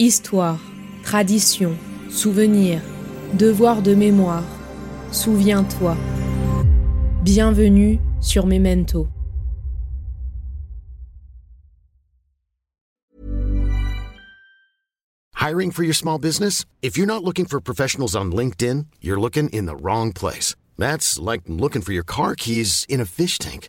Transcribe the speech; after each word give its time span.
Histoire, 0.00 0.58
tradition, 1.04 1.78
souvenir, 2.10 2.82
devoir 3.34 3.80
de 3.80 3.94
mémoire. 3.94 4.42
Souviens-toi. 5.12 5.96
Bienvenue 7.22 8.00
sur 8.20 8.44
Memento. 8.44 9.06
Hiring 15.36 15.70
for 15.70 15.84
your 15.84 15.94
small 15.94 16.18
business? 16.18 16.64
If 16.82 16.98
you're 16.98 17.06
not 17.06 17.22
looking 17.22 17.44
for 17.44 17.60
professionals 17.60 18.16
on 18.16 18.32
LinkedIn, 18.32 18.86
you're 19.00 19.20
looking 19.20 19.48
in 19.50 19.66
the 19.66 19.76
wrong 19.76 20.12
place. 20.12 20.56
That's 20.76 21.20
like 21.20 21.42
looking 21.46 21.82
for 21.82 21.92
your 21.92 22.02
car 22.02 22.34
keys 22.34 22.84
in 22.88 22.98
a 23.00 23.04
fish 23.04 23.38
tank. 23.38 23.68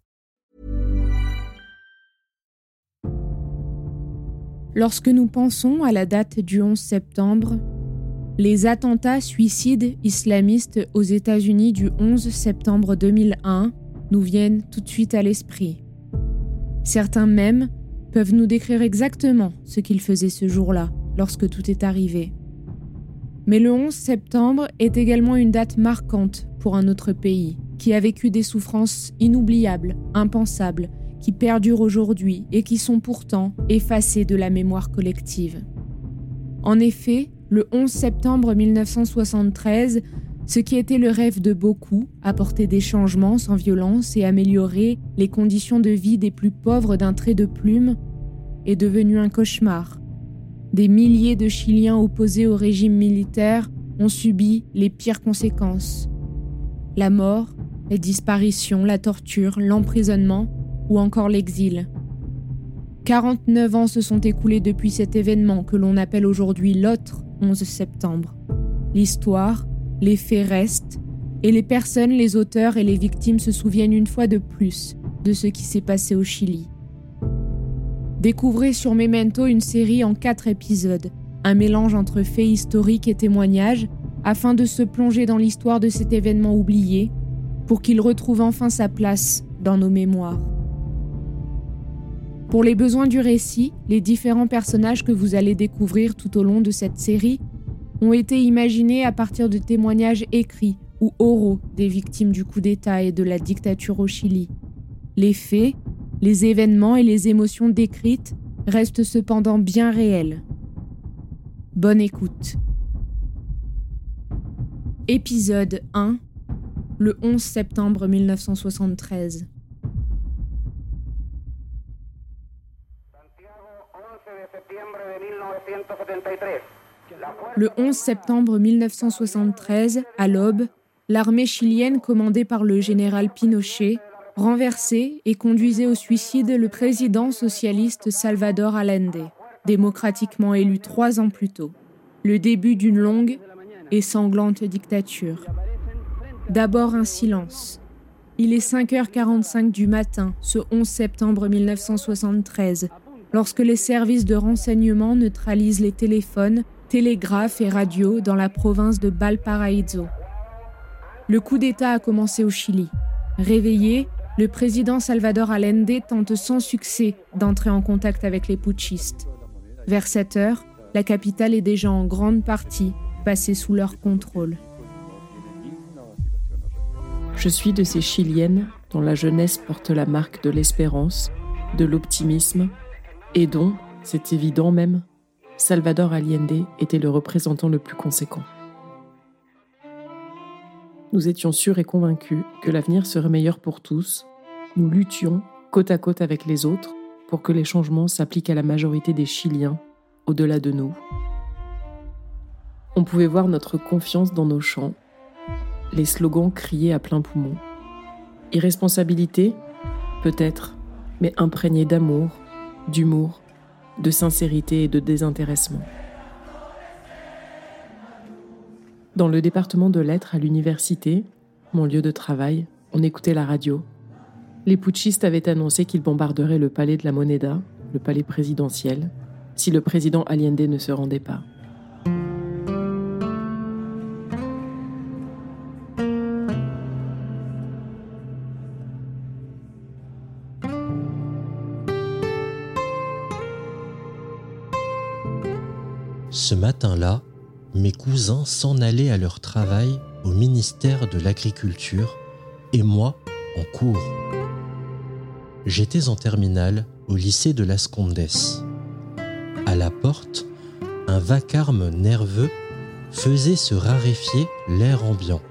Lorsque 4.73 5.09
nous 5.09 5.27
pensons 5.27 5.83
à 5.83 5.91
la 5.91 6.05
date 6.05 6.39
du 6.39 6.61
11 6.61 6.79
septembre, 6.79 7.59
les 8.37 8.65
attentats 8.65 9.19
suicides 9.19 9.97
islamistes 10.03 10.87
aux 10.93 11.01
États-Unis 11.01 11.73
du 11.73 11.89
11 11.99 12.29
septembre 12.29 12.95
2001 12.95 13.73
nous 14.11 14.21
viennent 14.21 14.63
tout 14.71 14.79
de 14.79 14.87
suite 14.87 15.13
à 15.13 15.21
l'esprit. 15.21 15.83
Certains 16.85 17.27
même 17.27 17.67
peuvent 18.13 18.33
nous 18.33 18.45
décrire 18.45 18.81
exactement 18.81 19.51
ce 19.65 19.81
qu'ils 19.81 19.99
faisaient 19.99 20.29
ce 20.29 20.47
jour-là, 20.47 20.89
lorsque 21.17 21.49
tout 21.49 21.69
est 21.69 21.83
arrivé. 21.83 22.31
Mais 23.45 23.59
le 23.59 23.73
11 23.73 23.93
septembre 23.93 24.67
est 24.79 24.95
également 24.95 25.35
une 25.35 25.51
date 25.51 25.77
marquante 25.77 26.47
pour 26.59 26.77
un 26.77 26.87
autre 26.87 27.11
pays, 27.11 27.57
qui 27.77 27.93
a 27.93 27.99
vécu 27.99 28.31
des 28.31 28.43
souffrances 28.43 29.11
inoubliables, 29.19 29.97
impensables, 30.13 30.89
qui 31.21 31.31
perdurent 31.31 31.81
aujourd'hui 31.81 32.45
et 32.51 32.63
qui 32.63 32.77
sont 32.77 32.99
pourtant 32.99 33.53
effacées 33.69 34.25
de 34.25 34.35
la 34.35 34.49
mémoire 34.49 34.91
collective. 34.91 35.63
En 36.63 36.79
effet, 36.79 37.29
le 37.49 37.67
11 37.71 37.89
septembre 37.89 38.53
1973, 38.53 40.01
ce 40.47 40.59
qui 40.59 40.77
était 40.77 40.97
le 40.97 41.09
rêve 41.09 41.41
de 41.41 41.53
beaucoup, 41.53 42.07
apporter 42.21 42.67
des 42.67 42.79
changements 42.79 43.37
sans 43.37 43.55
violence 43.55 44.17
et 44.17 44.25
améliorer 44.25 44.99
les 45.17 45.27
conditions 45.27 45.79
de 45.79 45.89
vie 45.89 46.17
des 46.17 46.31
plus 46.31 46.51
pauvres 46.51 46.97
d'un 46.97 47.13
trait 47.13 47.33
de 47.33 47.45
plume, 47.45 47.95
est 48.65 48.75
devenu 48.75 49.17
un 49.17 49.29
cauchemar. 49.29 49.99
Des 50.73 50.87
milliers 50.87 51.35
de 51.35 51.47
Chiliens 51.47 51.97
opposés 51.97 52.47
au 52.47 52.55
régime 52.55 52.93
militaire 52.93 53.69
ont 53.99 54.09
subi 54.09 54.65
les 54.73 54.89
pires 54.89 55.21
conséquences. 55.21 56.09
La 56.95 57.09
mort, 57.09 57.55
les 57.89 57.99
disparitions, 57.99 58.85
la 58.85 58.97
torture, 58.97 59.59
l'emprisonnement 59.59 60.47
ou 60.91 60.99
encore 60.99 61.29
l'exil. 61.29 61.87
49 63.05 63.75
ans 63.75 63.87
se 63.87 64.01
sont 64.01 64.19
écoulés 64.19 64.59
depuis 64.59 64.91
cet 64.91 65.15
événement 65.15 65.63
que 65.63 65.77
l'on 65.77 65.95
appelle 65.95 66.25
aujourd'hui 66.25 66.73
l'autre 66.73 67.23
11 67.41 67.57
septembre. 67.63 68.35
L'histoire, 68.93 69.65
les 70.01 70.17
faits 70.17 70.49
restent, 70.49 70.99
et 71.43 71.53
les 71.53 71.63
personnes, 71.63 72.11
les 72.11 72.35
auteurs 72.35 72.75
et 72.75 72.83
les 72.83 72.97
victimes 72.97 73.39
se 73.39 73.53
souviennent 73.53 73.93
une 73.93 74.05
fois 74.05 74.27
de 74.27 74.37
plus 74.37 74.97
de 75.23 75.31
ce 75.31 75.47
qui 75.47 75.63
s'est 75.63 75.79
passé 75.79 76.13
au 76.13 76.25
Chili. 76.25 76.67
Découvrez 78.19 78.73
sur 78.73 78.93
Memento 78.93 79.45
une 79.45 79.61
série 79.61 80.03
en 80.03 80.13
quatre 80.13 80.49
épisodes, 80.49 81.09
un 81.45 81.55
mélange 81.55 81.95
entre 81.95 82.21
faits 82.21 82.45
historiques 82.45 83.07
et 83.07 83.15
témoignages, 83.15 83.87
afin 84.25 84.53
de 84.53 84.65
se 84.65 84.83
plonger 84.83 85.25
dans 85.25 85.37
l'histoire 85.37 85.79
de 85.79 85.87
cet 85.87 86.11
événement 86.11 86.53
oublié, 86.53 87.11
pour 87.65 87.81
qu'il 87.81 88.01
retrouve 88.01 88.41
enfin 88.41 88.69
sa 88.69 88.89
place 88.89 89.45
dans 89.61 89.77
nos 89.77 89.89
mémoires. 89.89 90.41
Pour 92.51 92.65
les 92.65 92.75
besoins 92.75 93.07
du 93.07 93.21
récit, 93.21 93.71
les 93.87 94.01
différents 94.01 94.45
personnages 94.45 95.05
que 95.05 95.13
vous 95.13 95.35
allez 95.35 95.55
découvrir 95.55 96.15
tout 96.15 96.37
au 96.37 96.43
long 96.43 96.59
de 96.59 96.69
cette 96.69 96.97
série 96.97 97.39
ont 98.01 98.11
été 98.11 98.43
imaginés 98.43 99.05
à 99.05 99.13
partir 99.13 99.47
de 99.47 99.57
témoignages 99.57 100.25
écrits 100.33 100.77
ou 100.99 101.13
oraux 101.17 101.61
des 101.77 101.87
victimes 101.87 102.33
du 102.33 102.43
coup 102.43 102.59
d'État 102.59 103.03
et 103.03 103.13
de 103.13 103.23
la 103.23 103.39
dictature 103.39 104.01
au 104.01 104.07
Chili. 104.07 104.49
Les 105.15 105.31
faits, 105.31 105.75
les 106.19 106.43
événements 106.43 106.97
et 106.97 107.03
les 107.03 107.29
émotions 107.29 107.69
décrites 107.69 108.35
restent 108.67 109.03
cependant 109.03 109.57
bien 109.57 109.89
réels. 109.89 110.43
Bonne 111.73 112.01
écoute. 112.01 112.57
Épisode 115.07 115.83
1 115.93 116.17
Le 116.97 117.17
11 117.23 117.41
septembre 117.41 118.07
1973 118.07 119.47
Le 127.61 127.69
11 127.77 127.95
septembre 127.95 128.57
1973, 128.57 130.01
à 130.17 130.27
l'aube, 130.27 130.65
l'armée 131.09 131.45
chilienne 131.45 131.99
commandée 131.99 132.43
par 132.43 132.63
le 132.63 132.81
général 132.81 133.31
Pinochet 133.31 133.99
renversait 134.35 135.21
et 135.25 135.35
conduisait 135.35 135.85
au 135.85 135.93
suicide 135.93 136.49
le 136.49 136.69
président 136.69 137.29
socialiste 137.29 138.09
Salvador 138.09 138.75
Allende, 138.75 139.29
démocratiquement 139.67 140.55
élu 140.55 140.79
trois 140.79 141.19
ans 141.19 141.29
plus 141.29 141.49
tôt. 141.49 141.71
Le 142.23 142.39
début 142.39 142.75
d'une 142.75 142.97
longue 142.97 143.37
et 143.91 144.01
sanglante 144.01 144.63
dictature. 144.63 145.45
D'abord 146.49 146.95
un 146.95 147.05
silence. 147.05 147.79
Il 148.39 148.53
est 148.53 148.73
5h45 148.73 149.69
du 149.69 149.85
matin, 149.85 150.33
ce 150.41 150.57
11 150.71 150.89
septembre 150.89 151.47
1973, 151.47 152.89
lorsque 153.33 153.59
les 153.59 153.75
services 153.75 154.25
de 154.25 154.33
renseignement 154.33 155.15
neutralisent 155.15 155.79
les 155.79 155.91
téléphones 155.91 156.63
télégraphe 156.91 157.61
et 157.61 157.69
radio 157.69 158.19
dans 158.19 158.35
la 158.35 158.49
province 158.49 158.99
de 158.99 159.07
Valparaíso. 159.07 160.07
Le 161.29 161.39
coup 161.39 161.57
d'État 161.57 161.91
a 161.91 161.99
commencé 161.99 162.43
au 162.43 162.49
Chili. 162.49 162.89
Réveillé, 163.37 164.09
le 164.37 164.49
président 164.49 164.99
Salvador 164.99 165.51
Allende 165.51 166.05
tente 166.05 166.35
sans 166.35 166.59
succès 166.59 167.15
d'entrer 167.33 167.69
en 167.69 167.81
contact 167.81 168.25
avec 168.25 168.49
les 168.49 168.57
putschistes. 168.57 169.29
Vers 169.87 170.05
7 170.05 170.35
heures, 170.35 170.65
la 170.93 171.03
capitale 171.03 171.53
est 171.53 171.61
déjà 171.61 171.89
en 171.89 172.03
grande 172.03 172.43
partie 172.43 172.91
passée 173.23 173.53
sous 173.53 173.73
leur 173.73 173.97
contrôle. 174.01 174.57
Je 177.37 177.47
suis 177.47 177.71
de 177.71 177.85
ces 177.85 178.01
Chiliennes 178.01 178.67
dont 178.89 178.99
la 178.99 179.15
jeunesse 179.15 179.57
porte 179.57 179.91
la 179.91 180.05
marque 180.05 180.43
de 180.43 180.49
l'espérance, 180.49 181.31
de 181.77 181.85
l'optimisme, 181.85 182.67
et 183.33 183.47
dont, 183.47 183.75
c'est 184.03 184.33
évident 184.33 184.71
même, 184.71 185.03
Salvador 185.61 186.11
Allende 186.11 186.65
était 186.79 186.97
le 186.97 187.07
représentant 187.07 187.69
le 187.69 187.77
plus 187.77 187.95
conséquent. 187.95 188.41
Nous 191.13 191.27
étions 191.27 191.51
sûrs 191.51 191.77
et 191.77 191.83
convaincus 191.83 192.39
que 192.63 192.71
l'avenir 192.71 193.05
serait 193.05 193.29
meilleur 193.29 193.59
pour 193.59 193.79
tous. 193.79 194.25
Nous 194.75 194.89
luttions 194.89 195.43
côte 195.69 195.91
à 195.91 195.99
côte 195.99 196.21
avec 196.21 196.47
les 196.47 196.65
autres 196.65 196.95
pour 197.29 197.43
que 197.43 197.51
les 197.51 197.63
changements 197.63 198.07
s'appliquent 198.07 198.49
à 198.49 198.55
la 198.55 198.63
majorité 198.63 199.13
des 199.13 199.27
Chiliens 199.27 199.77
au-delà 200.25 200.59
de 200.59 200.71
nous. 200.71 200.95
On 202.95 203.03
pouvait 203.03 203.27
voir 203.27 203.47
notre 203.47 203.77
confiance 203.77 204.33
dans 204.33 204.45
nos 204.45 204.61
chants, 204.61 204.95
les 205.93 206.05
slogans 206.05 206.51
criés 206.51 206.91
à 206.91 206.97
plein 206.97 207.21
poumon. 207.21 207.55
Irresponsabilité 208.51 209.53
Peut-être, 210.23 210.75
mais 211.19 211.33
imprégné 211.37 211.85
d'amour, 211.85 212.29
d'humour 212.87 213.40
de 214.01 214.11
sincérité 214.11 214.83
et 214.83 214.87
de 214.87 214.99
désintéressement. 214.99 215.81
Dans 219.15 219.27
le 219.27 219.41
département 219.41 219.89
de 219.89 219.99
lettres 219.99 220.35
à 220.35 220.39
l'université, 220.39 221.23
mon 221.73 221.85
lieu 221.85 222.01
de 222.01 222.11
travail, 222.11 222.65
on 222.93 223.03
écoutait 223.03 223.33
la 223.33 223.45
radio. 223.45 223.83
Les 224.65 224.77
putschistes 224.77 225.23
avaient 225.23 225.49
annoncé 225.49 225.85
qu'ils 225.85 226.01
bombarderaient 226.01 226.57
le 226.57 226.69
palais 226.69 226.97
de 226.97 227.03
la 227.03 227.11
Moneda, 227.11 227.61
le 227.93 227.99
palais 227.99 228.23
présidentiel, 228.23 229.09
si 229.55 229.71
le 229.71 229.81
président 229.81 230.23
Allende 230.23 230.61
ne 230.61 230.77
se 230.77 230.91
rendait 230.91 231.19
pas. 231.19 231.41
Ce 246.51 246.55
matin-là, 246.57 247.21
mes 247.75 247.93
cousins 247.93 248.43
s'en 248.43 248.81
allaient 248.81 249.09
à 249.09 249.15
leur 249.15 249.39
travail 249.39 250.01
au 250.25 250.31
ministère 250.31 251.09
de 251.09 251.17
l'Agriculture 251.17 252.17
et 252.73 252.83
moi 252.83 253.17
en 253.57 253.63
cours. 253.77 254.03
J'étais 255.65 256.09
en 256.09 256.17
terminale 256.17 256.85
au 257.07 257.15
lycée 257.15 257.53
de 257.53 257.63
Las 257.63 257.87
Condes. 257.87 258.27
À 259.65 259.75
la 259.77 259.89
porte, 259.91 260.45
un 261.07 261.19
vacarme 261.19 261.87
nerveux 261.87 262.49
faisait 263.13 263.55
se 263.55 263.73
raréfier 263.73 264.45
l'air 264.67 265.05
ambiant. 265.05 265.41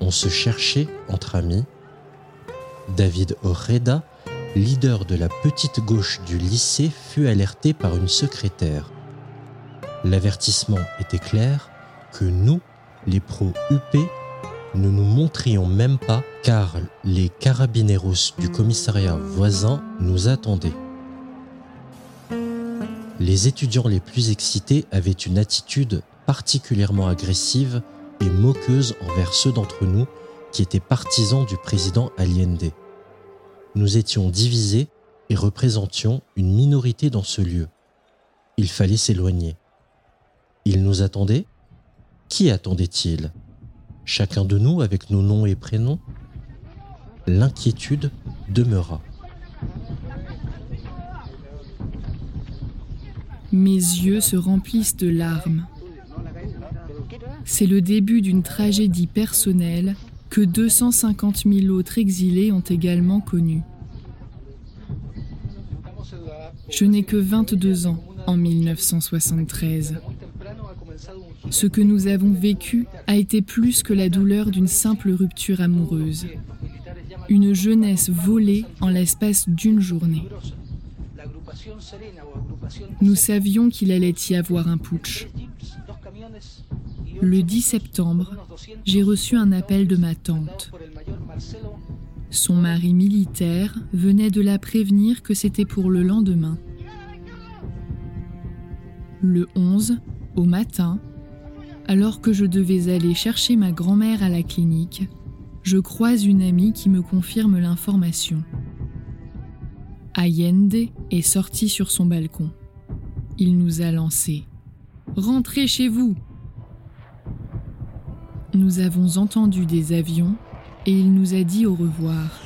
On 0.00 0.10
se 0.10 0.28
cherchait 0.28 0.88
entre 1.08 1.36
amis. 1.36 1.62
David 2.96 3.36
Oreda, 3.44 4.02
leader 4.56 5.04
de 5.04 5.14
la 5.14 5.28
petite 5.44 5.78
gauche 5.78 6.20
du 6.26 6.38
lycée, 6.38 6.90
fut 6.90 7.28
alerté 7.28 7.72
par 7.72 7.94
une 7.94 8.08
secrétaire. 8.08 8.90
L'avertissement 10.04 10.78
était 11.00 11.18
clair 11.18 11.70
que 12.12 12.24
nous, 12.24 12.60
les 13.06 13.20
pro-UP, 13.20 13.96
ne 14.74 14.88
nous 14.88 15.02
montrions 15.02 15.66
même 15.66 15.98
pas 15.98 16.22
car 16.42 16.76
les 17.04 17.28
carabineros 17.28 18.32
du 18.38 18.48
commissariat 18.48 19.16
voisin 19.16 19.82
nous 20.00 20.28
attendaient. 20.28 20.74
Les 23.18 23.48
étudiants 23.48 23.88
les 23.88 23.98
plus 23.98 24.30
excités 24.30 24.84
avaient 24.92 25.10
une 25.10 25.38
attitude 25.38 26.02
particulièrement 26.26 27.08
agressive 27.08 27.82
et 28.20 28.30
moqueuse 28.30 28.94
envers 29.00 29.34
ceux 29.34 29.50
d'entre 29.50 29.84
nous 29.84 30.06
qui 30.52 30.62
étaient 30.62 30.78
partisans 30.78 31.44
du 31.44 31.56
président 31.56 32.12
Allende. 32.16 32.70
Nous 33.74 33.96
étions 33.96 34.30
divisés 34.30 34.88
et 35.30 35.34
représentions 35.34 36.22
une 36.36 36.54
minorité 36.54 37.10
dans 37.10 37.24
ce 37.24 37.42
lieu. 37.42 37.68
Il 38.56 38.68
fallait 38.68 38.96
s'éloigner. 38.96 39.56
Ils 40.70 40.82
nous 40.82 41.00
attendaient 41.00 41.46
Qui 42.28 42.50
attendait-il? 42.50 43.32
Chacun 44.04 44.44
de 44.44 44.58
nous 44.58 44.82
avec 44.82 45.08
nos 45.08 45.22
noms 45.22 45.46
et 45.46 45.54
prénoms? 45.54 45.98
L'inquiétude 47.26 48.10
demeura. 48.50 49.00
Mes 53.50 53.76
yeux 53.76 54.20
se 54.20 54.36
remplissent 54.36 54.96
de 54.96 55.08
larmes. 55.08 55.66
C'est 57.46 57.64
le 57.64 57.80
début 57.80 58.20
d'une 58.20 58.42
tragédie 58.42 59.06
personnelle 59.06 59.96
que 60.28 60.42
250 60.42 61.44
000 61.46 61.74
autres 61.74 61.96
exilés 61.96 62.52
ont 62.52 62.60
également 62.60 63.20
connue. 63.20 63.62
Je 66.68 66.84
n'ai 66.84 67.04
que 67.04 67.16
22 67.16 67.86
ans 67.86 68.04
en 68.26 68.36
1973. 68.36 69.94
Ce 71.50 71.66
que 71.66 71.80
nous 71.80 72.06
avons 72.06 72.32
vécu 72.32 72.86
a 73.06 73.16
été 73.16 73.42
plus 73.42 73.82
que 73.82 73.92
la 73.92 74.08
douleur 74.08 74.50
d'une 74.50 74.66
simple 74.66 75.10
rupture 75.10 75.60
amoureuse. 75.60 76.26
Une 77.28 77.54
jeunesse 77.54 78.10
volée 78.10 78.64
en 78.80 78.88
l'espace 78.88 79.48
d'une 79.48 79.80
journée. 79.80 80.24
Nous 83.00 83.14
savions 83.14 83.68
qu'il 83.68 83.92
allait 83.92 84.14
y 84.30 84.34
avoir 84.34 84.68
un 84.68 84.78
putsch. 84.78 85.28
Le 87.20 87.42
10 87.42 87.62
septembre, 87.62 88.34
j'ai 88.84 89.02
reçu 89.02 89.36
un 89.36 89.52
appel 89.52 89.86
de 89.86 89.96
ma 89.96 90.14
tante. 90.14 90.70
Son 92.30 92.54
mari 92.54 92.92
militaire 92.94 93.74
venait 93.92 94.30
de 94.30 94.42
la 94.42 94.58
prévenir 94.58 95.22
que 95.22 95.34
c'était 95.34 95.64
pour 95.64 95.90
le 95.90 96.02
lendemain. 96.02 96.58
Le 99.22 99.48
11, 99.56 99.98
au 100.36 100.44
matin, 100.44 101.00
alors 101.88 102.20
que 102.20 102.34
je 102.34 102.44
devais 102.44 102.94
aller 102.94 103.14
chercher 103.14 103.56
ma 103.56 103.72
grand-mère 103.72 104.22
à 104.22 104.28
la 104.28 104.42
clinique, 104.42 105.08
je 105.62 105.78
croise 105.78 106.26
une 106.26 106.42
amie 106.42 106.74
qui 106.74 106.90
me 106.90 107.00
confirme 107.00 107.58
l'information. 107.58 108.44
Allende 110.12 110.90
est 111.10 111.22
sorti 111.22 111.70
sur 111.70 111.90
son 111.90 112.04
balcon. 112.04 112.50
Il 113.38 113.56
nous 113.56 113.80
a 113.80 113.90
lancé 113.90 114.44
Rentrez 115.16 115.66
chez 115.66 115.88
vous 115.88 116.14
Nous 118.52 118.80
avons 118.80 119.16
entendu 119.16 119.64
des 119.64 119.94
avions 119.94 120.34
et 120.84 120.92
il 120.92 121.14
nous 121.14 121.34
a 121.34 121.42
dit 121.42 121.64
au 121.64 121.74
revoir. 121.74 122.42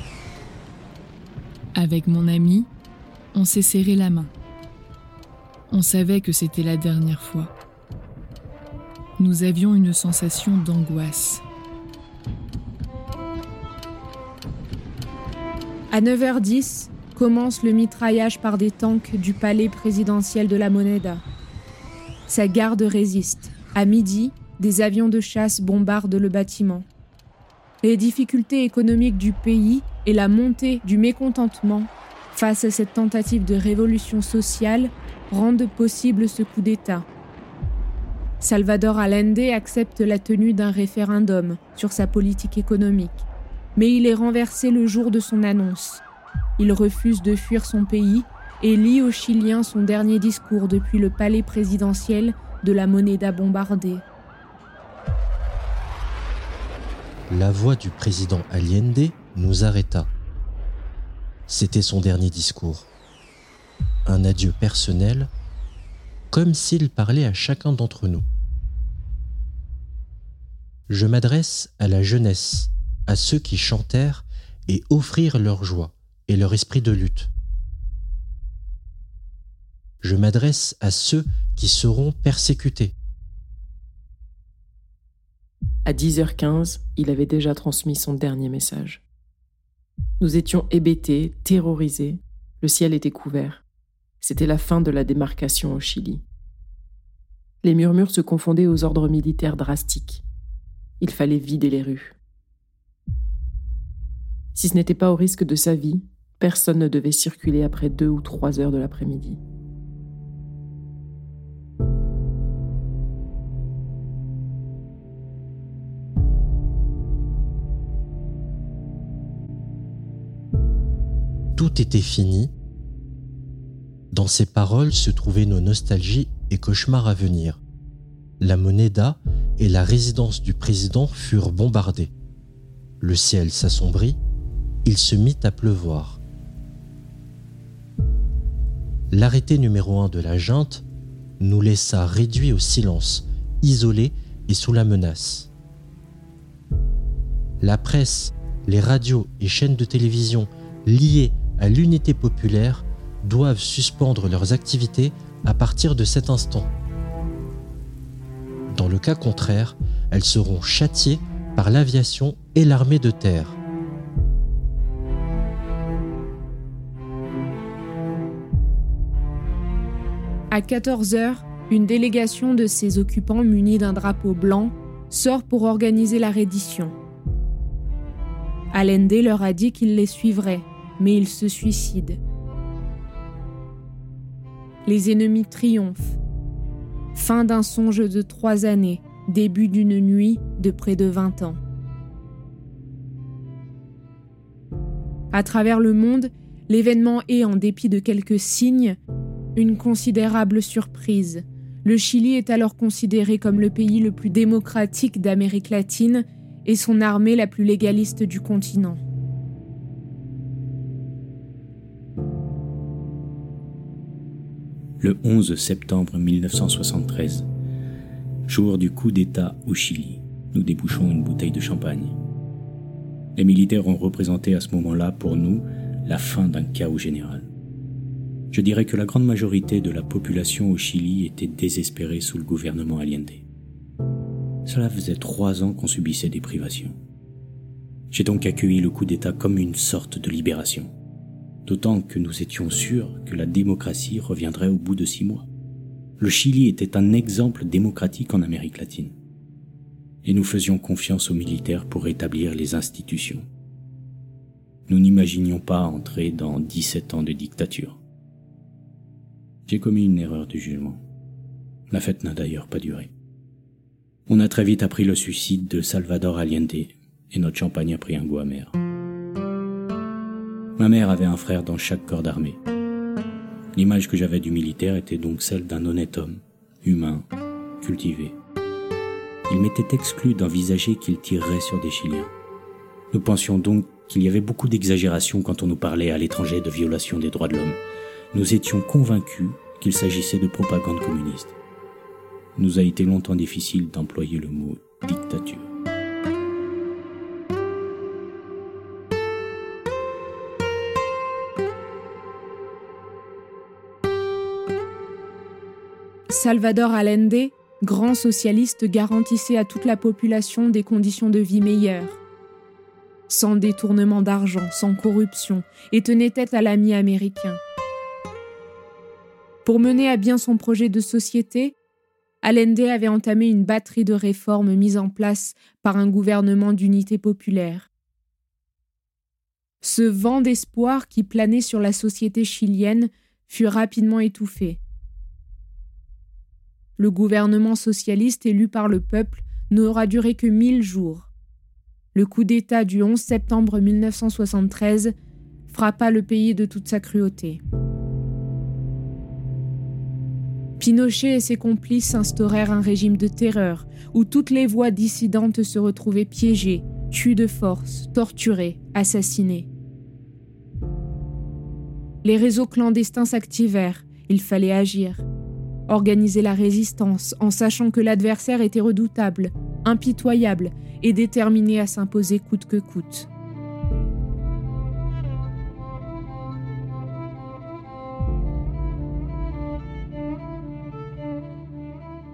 Avec 1.75 2.07
mon 2.07 2.29
ami, 2.29 2.63
on 3.35 3.43
s'est 3.43 3.61
serré 3.61 3.95
la 3.95 4.09
main. 4.09 4.27
On 5.73 5.81
savait 5.81 6.21
que 6.21 6.31
c'était 6.31 6.63
la 6.63 6.77
dernière 6.77 7.21
fois 7.21 7.53
nous 9.23 9.43
avions 9.43 9.73
une 9.73 9.93
sensation 9.93 10.51
d'angoisse. 10.57 11.41
À 15.93 16.01
9h10 16.01 16.89
commence 17.15 17.63
le 17.63 17.71
mitraillage 17.71 18.39
par 18.39 18.57
des 18.57 18.69
tanks 18.69 19.15
du 19.15 19.33
palais 19.33 19.69
présidentiel 19.69 20.47
de 20.47 20.57
la 20.57 20.69
Moneda. 20.69 21.17
Sa 22.27 22.47
garde 22.47 22.81
résiste. 22.81 23.51
À 23.75 23.85
midi, 23.85 24.31
des 24.59 24.81
avions 24.81 25.07
de 25.07 25.21
chasse 25.21 25.61
bombardent 25.61 26.15
le 26.15 26.29
bâtiment. 26.29 26.83
Les 27.81 27.95
difficultés 27.95 28.63
économiques 28.63 29.17
du 29.17 29.31
pays 29.31 29.81
et 30.05 30.13
la 30.13 30.27
montée 30.27 30.81
du 30.83 30.97
mécontentement 30.97 31.83
face 32.33 32.65
à 32.65 32.71
cette 32.71 32.93
tentative 32.93 33.45
de 33.45 33.55
révolution 33.55 34.21
sociale 34.21 34.89
rendent 35.31 35.69
possible 35.77 36.27
ce 36.27 36.43
coup 36.43 36.61
d'État. 36.61 37.03
Salvador 38.43 38.99
Allende 38.99 39.39
accepte 39.53 40.01
la 40.01 40.19
tenue 40.19 40.51
d'un 40.51 40.69
référendum 40.69 41.55
sur 41.77 41.93
sa 41.93 42.07
politique 42.07 42.57
économique, 42.57 43.09
mais 43.77 43.89
il 43.89 44.05
est 44.05 44.13
renversé 44.13 44.69
le 44.69 44.85
jour 44.85 45.11
de 45.11 45.21
son 45.21 45.43
annonce. 45.43 46.01
Il 46.59 46.73
refuse 46.73 47.21
de 47.21 47.37
fuir 47.37 47.65
son 47.65 47.85
pays 47.85 48.21
et 48.61 48.75
lit 48.75 49.01
aux 49.01 49.11
Chiliens 49.11 49.63
son 49.63 49.83
dernier 49.83 50.19
discours 50.19 50.67
depuis 50.67 50.99
le 50.99 51.09
palais 51.09 51.41
présidentiel 51.41 52.33
de 52.65 52.73
la 52.73 52.85
Moneda 52.85 53.31
bombardée. 53.31 53.95
La 57.31 57.49
voix 57.49 57.77
du 57.77 57.91
président 57.91 58.41
Allende 58.51 59.09
nous 59.37 59.63
arrêta. 59.63 60.05
C'était 61.47 61.81
son 61.81 62.01
dernier 62.01 62.29
discours. 62.29 62.83
Un 64.05 64.25
adieu 64.25 64.53
personnel, 64.59 65.29
comme 66.29 66.53
s'il 66.53 66.89
parlait 66.89 67.25
à 67.25 67.31
chacun 67.31 67.71
d'entre 67.71 68.09
nous 68.09 68.21
je 70.93 71.07
m'adresse 71.07 71.73
à 71.79 71.87
la 71.87 72.03
jeunesse, 72.03 72.69
à 73.07 73.15
ceux 73.15 73.39
qui 73.39 73.57
chantèrent 73.57 74.25
et 74.67 74.83
offrirent 74.89 75.39
leur 75.39 75.63
joie 75.63 75.91
et 76.27 76.35
leur 76.35 76.53
esprit 76.53 76.81
de 76.81 76.91
lutte. 76.91 77.31
Je 80.01 80.15
m'adresse 80.15 80.75
à 80.81 80.91
ceux 80.91 81.25
qui 81.55 81.67
seront 81.67 82.11
persécutés. 82.11 82.93
À 85.85 85.93
10h15, 85.93 86.79
il 86.97 87.09
avait 87.09 87.25
déjà 87.25 87.55
transmis 87.55 87.95
son 87.95 88.13
dernier 88.13 88.49
message. 88.49 89.01
Nous 90.21 90.37
étions 90.37 90.67
hébétés, 90.71 91.33
terrorisés, 91.43 92.19
le 92.61 92.67
ciel 92.67 92.93
était 92.93 93.11
couvert. 93.11 93.65
C'était 94.21 94.45
la 94.45 94.57
fin 94.57 94.79
de 94.79 94.91
la 94.91 95.03
démarcation 95.03 95.73
au 95.73 95.79
Chili. 95.79 96.21
Les 97.63 97.73
murmures 97.73 98.11
se 98.11 98.21
confondaient 98.21 98.67
aux 98.67 98.83
ordres 98.83 99.09
militaires 99.09 99.57
drastiques. 99.57 100.23
Il 101.03 101.11
fallait 101.11 101.37
vider 101.37 101.69
les 101.69 101.81
rues. 101.81 102.15
Si 104.53 104.69
ce 104.69 104.75
n'était 104.75 104.93
pas 104.93 105.11
au 105.11 105.17
risque 105.17 105.43
de 105.43 105.53
sa 105.53 105.75
vie, 105.75 106.01
personne 106.39 106.79
ne 106.79 106.87
devait 106.87 107.11
circuler 107.11 107.61
après 107.61 107.89
deux 107.89 108.07
ou 108.07 108.21
trois 108.21 108.61
heures 108.61 108.71
de 108.71 108.77
l'après-midi. 108.77 109.37
Tout 121.57 121.81
était 121.81 121.99
fini. 121.99 122.49
Dans 124.13 124.27
ces 124.27 124.45
paroles 124.45 124.93
se 124.93 125.11
trouvaient 125.11 125.45
nos 125.45 125.59
nostalgies 125.59 126.29
et 126.49 126.57
cauchemars 126.57 127.09
à 127.09 127.13
venir. 127.13 127.59
La 128.39 128.55
Moneda 128.55 129.17
et 129.59 129.69
la 129.69 129.83
résidence 129.83 130.41
du 130.41 130.53
président 130.53 131.07
furent 131.07 131.51
bombardées. 131.51 132.11
Le 132.99 133.15
ciel 133.15 133.51
s'assombrit, 133.51 134.15
il 134.85 134.97
se 134.97 135.15
mit 135.15 135.37
à 135.43 135.51
pleuvoir. 135.51 136.19
L'arrêté 139.11 139.57
numéro 139.57 140.01
1 140.01 140.09
de 140.09 140.19
la 140.19 140.37
junte 140.37 140.83
nous 141.39 141.61
laissa 141.61 142.05
réduits 142.05 142.53
au 142.53 142.59
silence, 142.59 143.27
isolés 143.61 144.11
et 144.49 144.53
sous 144.53 144.73
la 144.73 144.83
menace. 144.85 145.51
La 147.61 147.77
presse, 147.77 148.33
les 148.67 148.79
radios 148.79 149.27
et 149.39 149.47
chaînes 149.47 149.75
de 149.75 149.85
télévision 149.85 150.47
liées 150.85 151.31
à 151.59 151.69
l'unité 151.69 152.13
populaire 152.13 152.83
doivent 153.23 153.59
suspendre 153.59 154.27
leurs 154.27 154.51
activités 154.51 155.13
à 155.45 155.53
partir 155.53 155.95
de 155.95 156.03
cet 156.03 156.29
instant. 156.29 156.65
Dans 158.75 158.87
le 158.87 158.97
cas 158.97 159.15
contraire, 159.15 159.77
elles 160.11 160.23
seront 160.23 160.61
châtiées 160.61 161.19
par 161.55 161.69
l'aviation 161.69 162.35
et 162.55 162.65
l'armée 162.65 162.99
de 162.99 163.11
terre. 163.11 163.55
À 170.49 170.61
14 170.61 171.15
heures, 171.15 171.45
une 171.71 171.85
délégation 171.85 172.53
de 172.53 172.67
ses 172.67 172.99
occupants 172.99 173.43
munis 173.43 173.77
d'un 173.77 173.93
drapeau 173.93 174.33
blanc 174.33 174.71
sort 175.09 175.43
pour 175.43 175.63
organiser 175.63 176.19
la 176.19 176.31
reddition. 176.31 176.91
Allende 178.73 179.13
leur 179.13 179.43
a 179.43 179.53
dit 179.53 179.71
qu'il 179.71 179.95
les 179.95 180.05
suivrait, 180.05 180.61
mais 180.99 181.15
ils 181.15 181.27
se 181.27 181.47
suicident. 181.47 182.15
Les 184.87 185.11
ennemis 185.11 185.45
triomphent. 185.45 186.17
Fin 187.15 187.45
d'un 187.45 187.63
songe 187.63 188.09
de 188.09 188.21
trois 188.21 188.65
années, 188.65 189.01
début 189.29 189.67
d'une 189.67 189.99
nuit 189.99 190.39
de 190.59 190.71
près 190.71 190.95
de 190.95 191.05
20 191.05 191.43
ans. 191.43 191.55
À 195.31 195.43
travers 195.43 195.79
le 195.79 195.93
monde, 195.93 196.29
l'événement 196.69 197.21
est, 197.27 197.43
en 197.43 197.55
dépit 197.55 197.89
de 197.89 197.99
quelques 197.99 198.39
signes, 198.39 198.97
une 199.55 199.77
considérable 199.77 200.61
surprise. 200.61 201.43
Le 201.83 201.97
Chili 201.97 202.35
est 202.35 202.49
alors 202.49 202.75
considéré 202.75 203.37
comme 203.37 203.59
le 203.59 203.69
pays 203.69 203.99
le 203.99 204.11
plus 204.11 204.29
démocratique 204.29 205.21
d'Amérique 205.21 205.69
latine 205.69 206.23
et 206.65 206.75
son 206.75 207.01
armée 207.01 207.35
la 207.35 207.47
plus 207.47 207.63
légaliste 207.63 208.23
du 208.23 208.39
continent. 208.41 208.95
Le 215.03 215.17
11 215.25 215.55
septembre 215.55 216.17
1973, 216.17 217.45
jour 218.47 218.77
du 218.77 218.89
coup 218.89 219.11
d'État 219.11 219.53
au 219.67 219.73
Chili, 219.73 220.21
nous 220.55 220.63
débouchons 220.63 221.11
une 221.11 221.25
bouteille 221.25 221.51
de 221.51 221.59
champagne. 221.59 222.07
Les 223.35 223.43
militaires 223.43 223.85
ont 223.89 223.97
représenté 223.97 224.55
à 224.55 224.61
ce 224.61 224.73
moment-là 224.73 225.11
pour 225.11 225.35
nous 225.35 225.61
la 226.05 226.17
fin 226.17 226.47
d'un 226.47 226.63
chaos 226.63 226.97
général. 226.97 227.43
Je 228.51 228.61
dirais 228.61 228.85
que 228.85 228.95
la 228.95 229.03
grande 229.03 229.25
majorité 229.25 229.81
de 229.81 229.91
la 229.91 230.03
population 230.03 230.71
au 230.71 230.77
Chili 230.77 231.25
était 231.25 231.47
désespérée 231.47 232.21
sous 232.21 232.37
le 232.37 232.45
gouvernement 232.45 232.99
Allende. 232.99 233.31
Cela 234.63 234.89
faisait 234.89 235.15
trois 235.15 235.63
ans 235.63 235.73
qu'on 235.73 235.87
subissait 235.87 236.29
des 236.29 236.39
privations. 236.39 236.95
J'ai 238.09 238.23
donc 238.23 238.45
accueilli 238.45 238.79
le 238.79 238.89
coup 238.89 239.03
d'État 239.03 239.33
comme 239.33 239.57
une 239.57 239.75
sorte 239.75 240.17
de 240.17 240.29
libération, 240.29 240.89
d'autant 241.65 242.01
que 242.01 242.19
nous 242.19 242.41
étions 242.41 242.69
sûrs 242.69 243.19
que 243.25 243.35
la 243.35 243.45
démocratie 243.45 244.19
reviendrait 244.19 244.67
au 244.67 244.77
bout 244.77 244.95
de 244.95 245.05
six 245.05 245.23
mois. 245.23 245.45
Le 246.17 246.29
Chili 246.29 246.67
était 246.67 246.97
un 246.97 247.13
exemple 247.13 247.65
démocratique 247.65 248.33
en 248.33 248.41
Amérique 248.41 248.77
latine, 248.77 249.11
et 250.25 250.33
nous 250.33 250.43
faisions 250.43 250.77
confiance 250.77 251.31
aux 251.31 251.35
militaires 251.35 251.85
pour 251.85 252.03
rétablir 252.03 252.53
les 252.55 252.75
institutions. 252.75 253.43
Nous 254.89 254.99
n'imaginions 254.99 255.59
pas 255.59 255.81
entrer 255.81 256.31
dans 256.31 256.59
17 256.59 257.13
ans 257.13 257.23
de 257.23 257.31
dictature. 257.31 257.99
J'ai 259.67 259.79
commis 259.79 260.05
une 260.05 260.19
erreur 260.19 260.45
de 260.45 260.57
jugement. 260.57 260.97
La 261.91 261.99
fête 261.99 262.23
n'a 262.23 262.33
d'ailleurs 262.33 262.67
pas 262.67 262.79
duré. 262.79 263.11
On 264.27 264.39
a 264.39 264.47
très 264.47 264.63
vite 264.63 264.83
appris 264.83 265.03
le 265.03 265.15
suicide 265.15 265.67
de 265.67 265.81
Salvador 265.81 266.37
Allende 266.37 266.73
et 266.73 267.39
notre 267.39 267.57
champagne 267.57 267.93
a 267.93 267.97
pris 267.97 268.15
un 268.15 268.25
goût 268.25 268.39
amer. 268.39 268.71
Ma 270.79 270.89
mère 270.89 271.11
avait 271.11 271.25
un 271.25 271.37
frère 271.37 271.63
dans 271.63 271.77
chaque 271.77 272.05
corps 272.05 272.23
d'armée. 272.23 272.57
L'image 273.75 274.07
que 274.07 274.17
j'avais 274.17 274.39
du 274.39 274.49
militaire 274.49 274.95
était 274.95 275.19
donc 275.19 275.41
celle 275.41 275.67
d'un 275.67 275.85
honnête 275.85 276.17
homme, 276.17 276.37
humain, 276.83 277.23
cultivé. 277.81 278.33
Il 279.51 279.61
m'était 279.61 279.95
exclu 279.95 280.33
d'envisager 280.33 280.95
qu'il 280.95 281.19
tirerait 281.19 281.59
sur 281.59 281.79
des 281.79 281.91
Chiliens. 281.91 282.25
Nous 283.13 283.19
pensions 283.19 283.59
donc 283.59 283.85
qu'il 284.07 284.23
y 284.23 284.27
avait 284.27 284.41
beaucoup 284.41 284.67
d'exagération 284.67 285.43
quand 285.43 285.61
on 285.61 285.67
nous 285.67 285.75
parlait 285.75 286.11
à 286.11 286.17
l'étranger 286.17 286.59
de 286.59 286.69
violation 286.69 287.19
des 287.19 287.29
droits 287.29 287.47
de 287.47 287.57
l'homme, 287.57 287.73
nous 288.33 288.55
étions 288.55 288.81
convaincus 288.81 289.49
qu'il 289.79 289.93
s'agissait 289.93 290.39
de 290.39 290.47
propagande 290.47 290.99
communiste. 290.99 291.49
Nous 292.57 292.79
a 292.79 292.83
été 292.83 293.03
longtemps 293.03 293.35
difficile 293.35 293.89
d'employer 293.89 294.39
le 294.39 294.47
mot 294.47 294.75
dictature. 295.07 295.72
Salvador 306.33 306.91
Allende, 306.91 307.51
grand 307.83 308.15
socialiste, 308.15 308.85
garantissait 308.85 309.55
à 309.55 309.65
toute 309.65 309.85
la 309.85 309.95
population 309.95 310.67
des 310.67 310.81
conditions 310.81 311.29
de 311.29 311.37
vie 311.37 311.61
meilleures, 311.61 312.19
sans 313.27 313.55
détournement 313.55 314.23
d'argent, 314.23 314.67
sans 314.71 314.95
corruption, 314.95 315.61
et 315.91 316.01
tenait 316.01 316.31
tête 316.31 316.55
à 316.55 316.63
l'ami 316.63 316.95
américain. 316.95 317.55
Pour 319.63 319.79
mener 319.79 320.09
à 320.09 320.17
bien 320.17 320.39
son 320.39 320.57
projet 320.57 320.89
de 320.89 320.99
société, 321.01 321.75
Allende 322.41 322.79
avait 322.79 323.07
entamé 323.07 323.47
une 323.47 323.63
batterie 323.63 324.03
de 324.03 324.15
réformes 324.15 324.73
mises 324.73 324.97
en 324.97 325.09
place 325.09 325.53
par 325.83 325.97
un 325.97 326.07
gouvernement 326.07 326.73
d'unité 326.73 327.19
populaire. 327.19 327.91
Ce 329.81 330.01
vent 330.01 330.41
d'espoir 330.41 331.07
qui 331.07 331.21
planait 331.21 331.61
sur 331.61 331.79
la 331.79 331.93
société 331.93 332.43
chilienne 332.43 333.09
fut 333.47 333.67
rapidement 333.67 334.19
étouffé. 334.19 334.79
Le 336.97 337.09
gouvernement 337.09 337.75
socialiste 337.75 338.45
élu 338.45 338.67
par 338.67 338.87
le 338.87 338.99
peuple 338.99 339.43
n'aura 339.71 340.05
duré 340.05 340.35
que 340.35 340.47
mille 340.47 340.83
jours. 340.83 341.29
Le 342.13 342.25
coup 342.27 342.43
d'État 342.43 342.85
du 342.85 343.01
11 343.01 343.19
septembre 343.19 343.79
1973 343.79 345.13
frappa 345.67 346.11
le 346.11 346.21
pays 346.21 346.53
de 346.53 346.65
toute 346.65 346.87
sa 346.87 346.99
cruauté. 346.99 347.61
Pinochet 350.77 351.37
et 351.37 351.39
ses 351.39 351.55
complices 351.55 352.13
instaurèrent 352.13 352.71
un 352.71 352.81
régime 352.81 353.17
de 353.17 353.27
terreur 353.27 353.87
où 354.13 354.25
toutes 354.25 354.51
les 354.51 354.67
voix 354.67 354.91
dissidentes 354.91 355.63
se 355.63 355.79
retrouvaient 355.79 356.25
piégées, 356.25 356.83
tuées 357.09 357.35
de 357.35 357.47
force, 357.47 358.09
torturées, 358.13 358.77
assassinées. 358.93 359.67
Les 362.23 362.37
réseaux 362.37 362.67
clandestins 362.67 363.25
s'activèrent, 363.25 364.05
il 364.29 364.41
fallait 364.41 364.71
agir. 364.71 365.17
Organiser 365.89 366.41
la 366.41 366.53
résistance 366.53 367.35
en 367.39 367.51
sachant 367.51 367.91
que 367.91 368.01
l'adversaire 368.01 368.61
était 368.61 368.81
redoutable, 368.81 369.51
impitoyable 369.85 370.71
et 371.01 371.13
déterminé 371.13 371.79
à 371.79 371.87
s'imposer 371.87 372.39
coûte 372.39 372.65
que 372.65 372.77
coûte. 372.77 373.27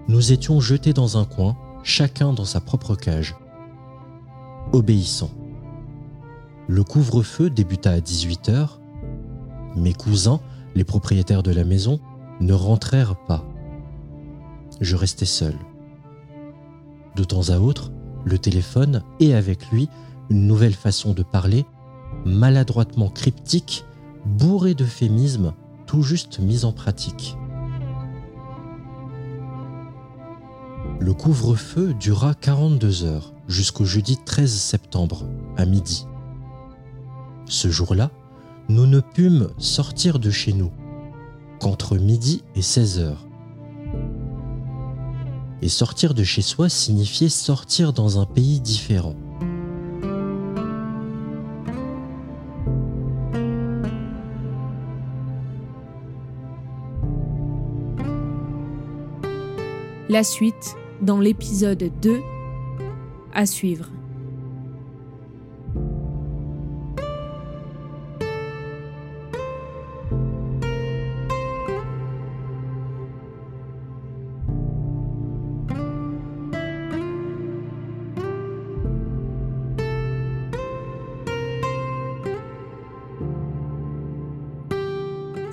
nous 0.09 0.33
étions 0.33 0.59
jetés 0.59 0.91
dans 0.91 1.17
un 1.17 1.23
coin, 1.23 1.55
chacun 1.83 2.33
dans 2.33 2.43
sa 2.43 2.59
propre 2.59 2.95
cage, 2.95 3.35
obéissant. 4.73 5.29
Le 6.67 6.83
couvre-feu 6.83 7.51
débuta 7.51 7.91
à 7.91 8.01
18 8.01 8.49
heures. 8.49 8.81
Mes 9.77 9.93
cousins, 9.93 10.41
les 10.73 10.83
propriétaires 10.83 11.43
de 11.43 11.51
la 11.51 11.63
maison, 11.63 11.99
ne 12.39 12.53
rentrèrent 12.53 13.15
pas. 13.15 13.45
Je 14.81 14.95
restais 14.95 15.25
seul. 15.25 15.55
De 17.15 17.23
temps 17.23 17.49
à 17.49 17.59
autre, 17.59 17.91
le 18.25 18.37
téléphone 18.37 19.03
et 19.19 19.33
avec 19.33 19.71
lui 19.71 19.89
une 20.29 20.47
nouvelle 20.47 20.73
façon 20.73 21.13
de 21.13 21.23
parler, 21.23 21.65
maladroitement 22.25 23.09
cryptique, 23.09 23.85
bourrée 24.25 24.73
d'euphémismes, 24.73 25.53
tout 25.85 26.03
juste 26.03 26.39
mise 26.39 26.65
en 26.65 26.71
pratique. 26.71 27.35
Le 30.99 31.13
couvre-feu 31.13 31.93
dura 31.93 32.35
42 32.35 33.05
heures 33.05 33.33
jusqu'au 33.47 33.85
jeudi 33.85 34.17
13 34.23 34.51
septembre 34.51 35.25
à 35.57 35.65
midi. 35.65 36.05
Ce 37.45 37.69
jour-là, 37.69 38.11
nous 38.67 38.85
ne 38.85 38.99
pûmes 38.99 39.47
sortir 39.57 40.19
de 40.19 40.29
chez 40.29 40.53
nous 40.53 40.71
qu'entre 41.59 41.97
midi 41.97 42.43
et 42.55 42.61
16 42.61 42.99
heures. 42.99 43.27
Et 45.61 45.69
sortir 45.69 46.13
de 46.13 46.23
chez 46.23 46.41
soi 46.41 46.69
signifiait 46.69 47.29
sortir 47.29 47.91
dans 47.93 48.19
un 48.19 48.25
pays 48.25 48.61
différent. 48.61 49.15
La 60.07 60.23
suite 60.23 60.75
dans 61.01 61.19
l'épisode 61.19 61.91
2 62.01 62.19
à 63.33 63.45
suivre. 63.45 63.89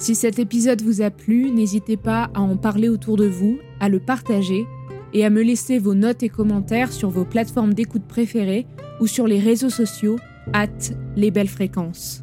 Si 0.06 0.14
cet 0.14 0.38
épisode 0.38 0.82
vous 0.82 1.02
a 1.02 1.10
plu, 1.10 1.50
n'hésitez 1.50 1.96
pas 1.96 2.30
à 2.32 2.40
en 2.40 2.56
parler 2.56 2.88
autour 2.88 3.16
de 3.16 3.26
vous, 3.26 3.58
à 3.80 3.88
le 3.88 3.98
partager 3.98 4.64
et 5.12 5.25
à 5.25 5.30
me 5.30 5.42
laisser 5.42 5.80
vos 5.80 5.94
notes 5.94 6.22
et 6.22 6.28
commentaires 6.28 6.92
sur 6.92 7.10
vos 7.10 7.25
plateformes 7.25 7.75
d'écoute 7.75 8.04
préférées 8.06 8.68
ou 9.00 9.08
sur 9.08 9.26
les 9.26 9.40
réseaux 9.40 9.68
sociaux, 9.68 10.14
at 10.52 10.68
les 11.16 11.32
belles 11.32 11.48
fréquences. 11.48 12.22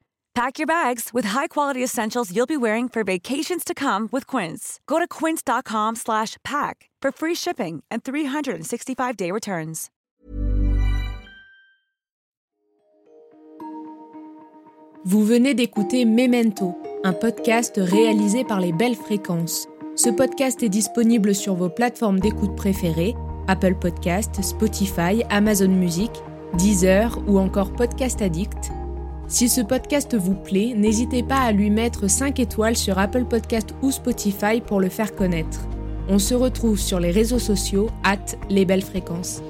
Pack 0.33 0.59
your 0.59 0.67
bags 0.67 1.09
with 1.13 1.25
high-quality 1.25 1.83
essentials 1.83 2.31
you'll 2.33 2.45
be 2.45 2.57
wearing 2.57 2.87
for 2.87 3.03
vacations 3.03 3.63
to 3.65 3.73
come 3.73 4.07
with 4.11 4.25
Quince. 4.27 4.79
Go 4.87 4.97
to 4.97 5.07
quince.com/pack 5.07 6.89
for 7.01 7.11
free 7.11 7.35
shipping 7.35 7.83
and 7.89 8.01
365-day 8.03 9.31
returns. 9.31 9.89
Vous 15.03 15.25
venez 15.25 15.55
d'écouter 15.55 16.05
Memento, 16.05 16.75
un 17.03 17.13
podcast 17.13 17.73
réalisé 17.77 18.43
par 18.43 18.59
les 18.59 18.71
Belles 18.71 18.95
Fréquences. 18.95 19.67
Ce 19.95 20.09
podcast 20.11 20.61
est 20.61 20.69
disponible 20.69 21.33
sur 21.33 21.55
vos 21.55 21.69
plateformes 21.69 22.19
d'écoute 22.19 22.55
préférées 22.55 23.15
Apple 23.47 23.75
Podcast, 23.75 24.41
Spotify, 24.43 25.23
Amazon 25.29 25.69
Music, 25.69 26.11
Deezer 26.53 27.17
ou 27.27 27.39
encore 27.39 27.73
Podcast 27.73 28.21
Addict. 28.21 28.71
Si 29.31 29.47
ce 29.47 29.61
podcast 29.61 30.13
vous 30.13 30.35
plaît, 30.35 30.73
n'hésitez 30.75 31.23
pas 31.23 31.39
à 31.39 31.53
lui 31.53 31.69
mettre 31.69 32.09
5 32.09 32.37
étoiles 32.41 32.75
sur 32.75 32.99
Apple 32.99 33.23
Podcast 33.23 33.73
ou 33.81 33.89
Spotify 33.89 34.59
pour 34.59 34.81
le 34.81 34.89
faire 34.89 35.15
connaître. 35.15 35.61
On 36.09 36.19
se 36.19 36.33
retrouve 36.33 36.77
sur 36.77 36.99
les 36.99 37.11
réseaux 37.11 37.39
sociaux, 37.39 37.89
at 38.03 38.17
les 38.49 38.65
belles 38.65 38.83
fréquences. 38.83 39.41